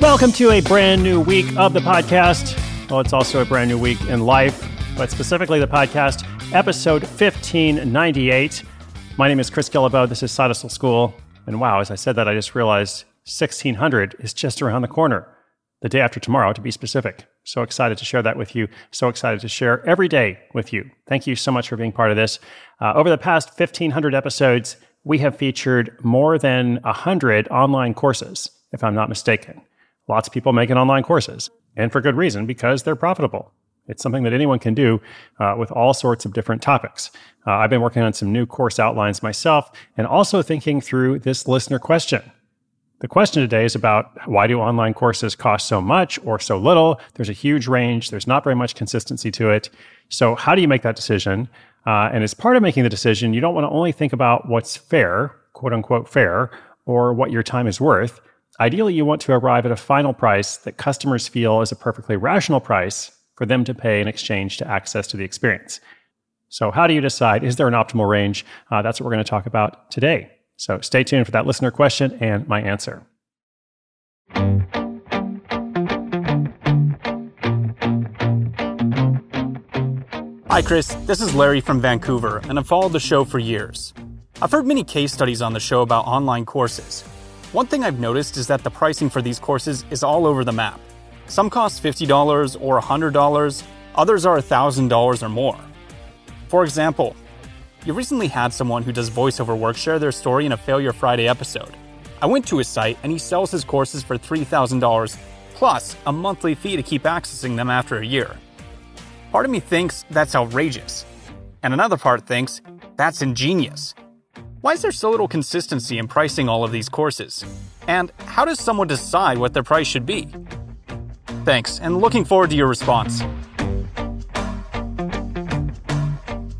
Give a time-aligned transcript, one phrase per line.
[0.00, 2.58] Welcome to a brand new week of the podcast.
[2.90, 8.62] Well, it's also a brand new week in life, but specifically the podcast, episode 1598.
[9.18, 10.08] My name is Chris Guillebeau.
[10.08, 11.14] This is Hustle School.
[11.46, 15.28] And wow, as I said that, I just realized 1600 is just around the corner,
[15.82, 17.26] the day after tomorrow, to be specific.
[17.44, 18.68] So excited to share that with you.
[18.92, 20.90] So excited to share every day with you.
[21.08, 22.38] Thank you so much for being part of this.
[22.80, 28.82] Uh, over the past 1500 episodes, we have featured more than 100 online courses, if
[28.82, 29.60] I'm not mistaken.
[30.10, 33.52] Lots of people making online courses, and for good reason, because they're profitable.
[33.86, 35.00] It's something that anyone can do
[35.38, 37.12] uh, with all sorts of different topics.
[37.46, 41.46] Uh, I've been working on some new course outlines myself and also thinking through this
[41.46, 42.22] listener question.
[42.98, 47.00] The question today is about why do online courses cost so much or so little?
[47.14, 49.70] There's a huge range, there's not very much consistency to it.
[50.08, 51.48] So, how do you make that decision?
[51.86, 54.48] Uh, and as part of making the decision, you don't want to only think about
[54.48, 56.50] what's fair, quote unquote fair,
[56.84, 58.20] or what your time is worth.
[58.60, 62.16] Ideally, you want to arrive at a final price that customers feel is a perfectly
[62.16, 65.80] rational price for them to pay in exchange to access to the experience.
[66.50, 67.42] So, how do you decide?
[67.42, 68.44] Is there an optimal range?
[68.70, 70.32] Uh, that's what we're going to talk about today.
[70.56, 73.02] So, stay tuned for that listener question and my answer.
[80.50, 80.88] Hi, Chris.
[81.06, 83.94] This is Larry from Vancouver, and I've followed the show for years.
[84.42, 87.04] I've heard many case studies on the show about online courses.
[87.52, 90.52] One thing I've noticed is that the pricing for these courses is all over the
[90.52, 90.80] map.
[91.26, 93.62] Some cost $50 or $100,
[93.96, 95.58] others are $1,000 or more.
[96.46, 97.16] For example,
[97.84, 101.26] you recently had someone who does voiceover work share their story in a Failure Friday
[101.26, 101.74] episode.
[102.22, 105.18] I went to his site and he sells his courses for $3,000
[105.54, 108.36] plus a monthly fee to keep accessing them after a year.
[109.32, 111.04] Part of me thinks that's outrageous,
[111.64, 112.62] and another part thinks
[112.96, 113.96] that's ingenious.
[114.62, 117.42] Why is there so little consistency in pricing all of these courses?
[117.88, 120.28] And how does someone decide what their price should be?
[121.46, 123.22] Thanks, and looking forward to your response.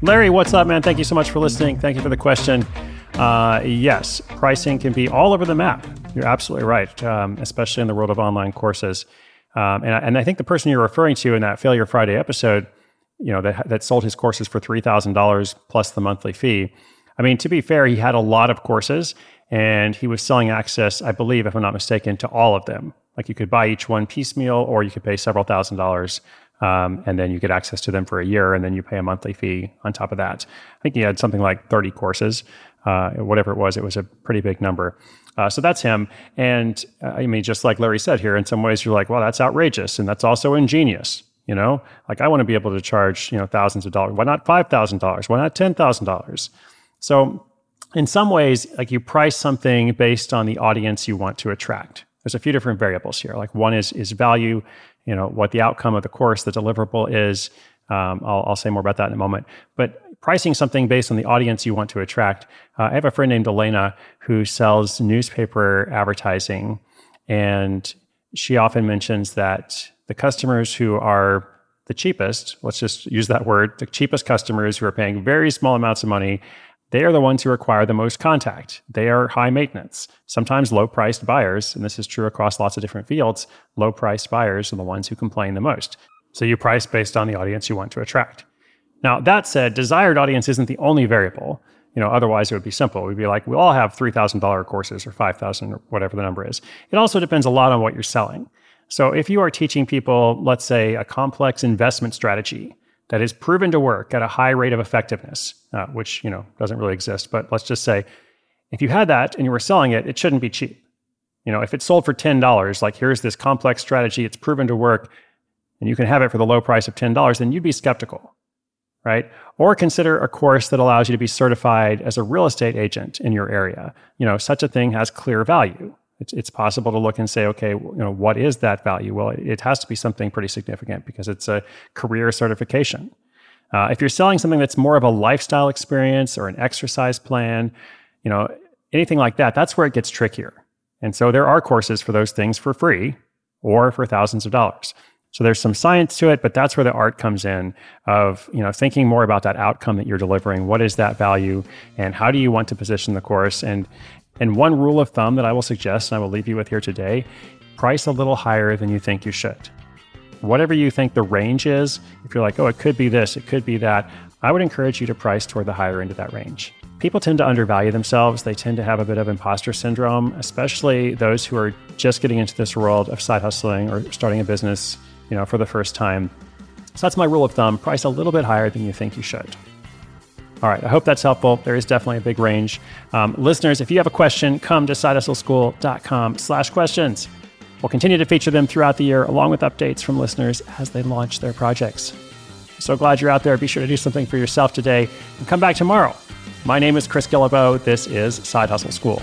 [0.00, 0.80] Larry, what's up, man?
[0.80, 1.78] Thank you so much for listening.
[1.78, 2.66] Thank you for the question.
[3.14, 5.86] Uh, yes, pricing can be all over the map.
[6.14, 9.04] You're absolutely right, um, especially in the world of online courses.
[9.54, 12.66] Um, and, and I think the person you're referring to in that Failure Friday episode,
[13.18, 16.72] you know, that, that sold his courses for $3,000 plus the monthly fee,
[17.20, 19.14] I mean, to be fair, he had a lot of courses
[19.50, 22.94] and he was selling access, I believe, if I'm not mistaken, to all of them.
[23.14, 26.22] Like you could buy each one piecemeal or you could pay several thousand dollars
[26.62, 28.96] um, and then you get access to them for a year and then you pay
[28.96, 30.46] a monthly fee on top of that.
[30.48, 32.42] I think he had something like 30 courses,
[32.86, 34.96] uh, whatever it was, it was a pretty big number.
[35.36, 36.08] Uh, so that's him.
[36.38, 39.20] And uh, I mean, just like Larry said here, in some ways you're like, well,
[39.20, 41.22] that's outrageous and that's also ingenious.
[41.44, 44.14] You know, like I want to be able to charge, you know, thousands of dollars.
[44.14, 45.28] Why not $5,000?
[45.28, 46.48] Why not $10,000?
[47.00, 47.46] So,
[47.94, 52.04] in some ways, like you price something based on the audience you want to attract.
[52.22, 53.34] There's a few different variables here.
[53.34, 54.62] Like one is is value,
[55.06, 57.50] you know, what the outcome of the course, the deliverable is.
[57.88, 59.46] Um, I'll, I'll, say more about that in a moment.
[59.74, 62.46] But pricing something based on the audience you want to attract.
[62.78, 66.78] Uh, I have a friend named Elena who sells newspaper advertising,
[67.26, 67.92] and
[68.34, 71.48] she often mentions that the customers who are
[71.86, 75.74] the cheapest, let's just use that word, the cheapest customers who are paying very small
[75.74, 76.40] amounts of money
[76.90, 78.82] they are the ones who require the most contact.
[78.88, 80.08] They are high maintenance.
[80.26, 83.46] Sometimes low priced buyers, and this is true across lots of different fields,
[83.76, 85.96] low priced buyers are the ones who complain the most.
[86.32, 88.44] So you price based on the audience you want to attract.
[89.02, 91.62] Now, that said, desired audience isn't the only variable.
[91.94, 93.02] You know, otherwise it would be simple.
[93.02, 96.60] We'd be like, we all have $3,000 courses or 5,000 or whatever the number is.
[96.90, 98.48] It also depends a lot on what you're selling.
[98.88, 102.74] So if you are teaching people, let's say, a complex investment strategy,
[103.10, 106.46] that is proven to work at a high rate of effectiveness, uh, which you know
[106.58, 107.30] doesn't really exist.
[107.30, 108.04] But let's just say,
[108.72, 110.82] if you had that and you were selling it, it shouldn't be cheap.
[111.44, 114.66] You know, if it's sold for ten dollars, like here's this complex strategy, it's proven
[114.68, 115.10] to work,
[115.80, 117.72] and you can have it for the low price of ten dollars, then you'd be
[117.72, 118.34] skeptical,
[119.04, 119.30] right?
[119.58, 123.20] Or consider a course that allows you to be certified as a real estate agent
[123.20, 123.92] in your area.
[124.18, 127.46] You know, such a thing has clear value it's, it's possible to look and say,
[127.46, 129.14] okay, you know, what is that value?
[129.14, 131.62] Well, it has to be something pretty significant because it's a
[131.94, 133.10] career certification.
[133.72, 137.72] Uh, if you're selling something that's more of a lifestyle experience or an exercise plan,
[138.22, 138.48] you know,
[138.92, 140.52] anything like that, that's where it gets trickier.
[141.00, 143.16] And so there are courses for those things for free
[143.62, 144.92] or for thousands of dollars.
[145.32, 147.72] So there's some science to it, but that's where the art comes in
[148.06, 150.66] of, you know, thinking more about that outcome that you're delivering.
[150.66, 151.62] What is that value
[151.96, 153.62] and how do you want to position the course?
[153.62, 153.86] And
[154.40, 156.68] and one rule of thumb that I will suggest and I will leave you with
[156.68, 157.24] here today,
[157.76, 159.68] price a little higher than you think you should.
[160.40, 163.46] Whatever you think the range is, if you're like, "Oh, it could be this, it
[163.46, 164.10] could be that,"
[164.42, 167.38] I would encourage you to price toward the higher end of that range people tend
[167.38, 168.44] to undervalue themselves.
[168.44, 172.38] They tend to have a bit of imposter syndrome, especially those who are just getting
[172.38, 174.98] into this world of side hustling or starting a business,
[175.30, 176.30] you know, for the first time.
[176.94, 179.22] So that's my rule of thumb, price a little bit higher than you think you
[179.22, 179.56] should.
[180.62, 181.56] All right, I hope that's helpful.
[181.64, 182.80] There is definitely a big range.
[183.12, 187.28] Um, listeners, if you have a question, come to sidehustleschool.com slash questions.
[187.80, 191.02] We'll continue to feature them throughout the year, along with updates from listeners as they
[191.02, 192.12] launch their projects.
[192.78, 193.56] So glad you're out there.
[193.56, 195.08] Be sure to do something for yourself today
[195.38, 196.14] and come back tomorrow
[196.64, 197.82] my name is Chris Guillebeau.
[197.82, 199.22] This is Side Hustle School.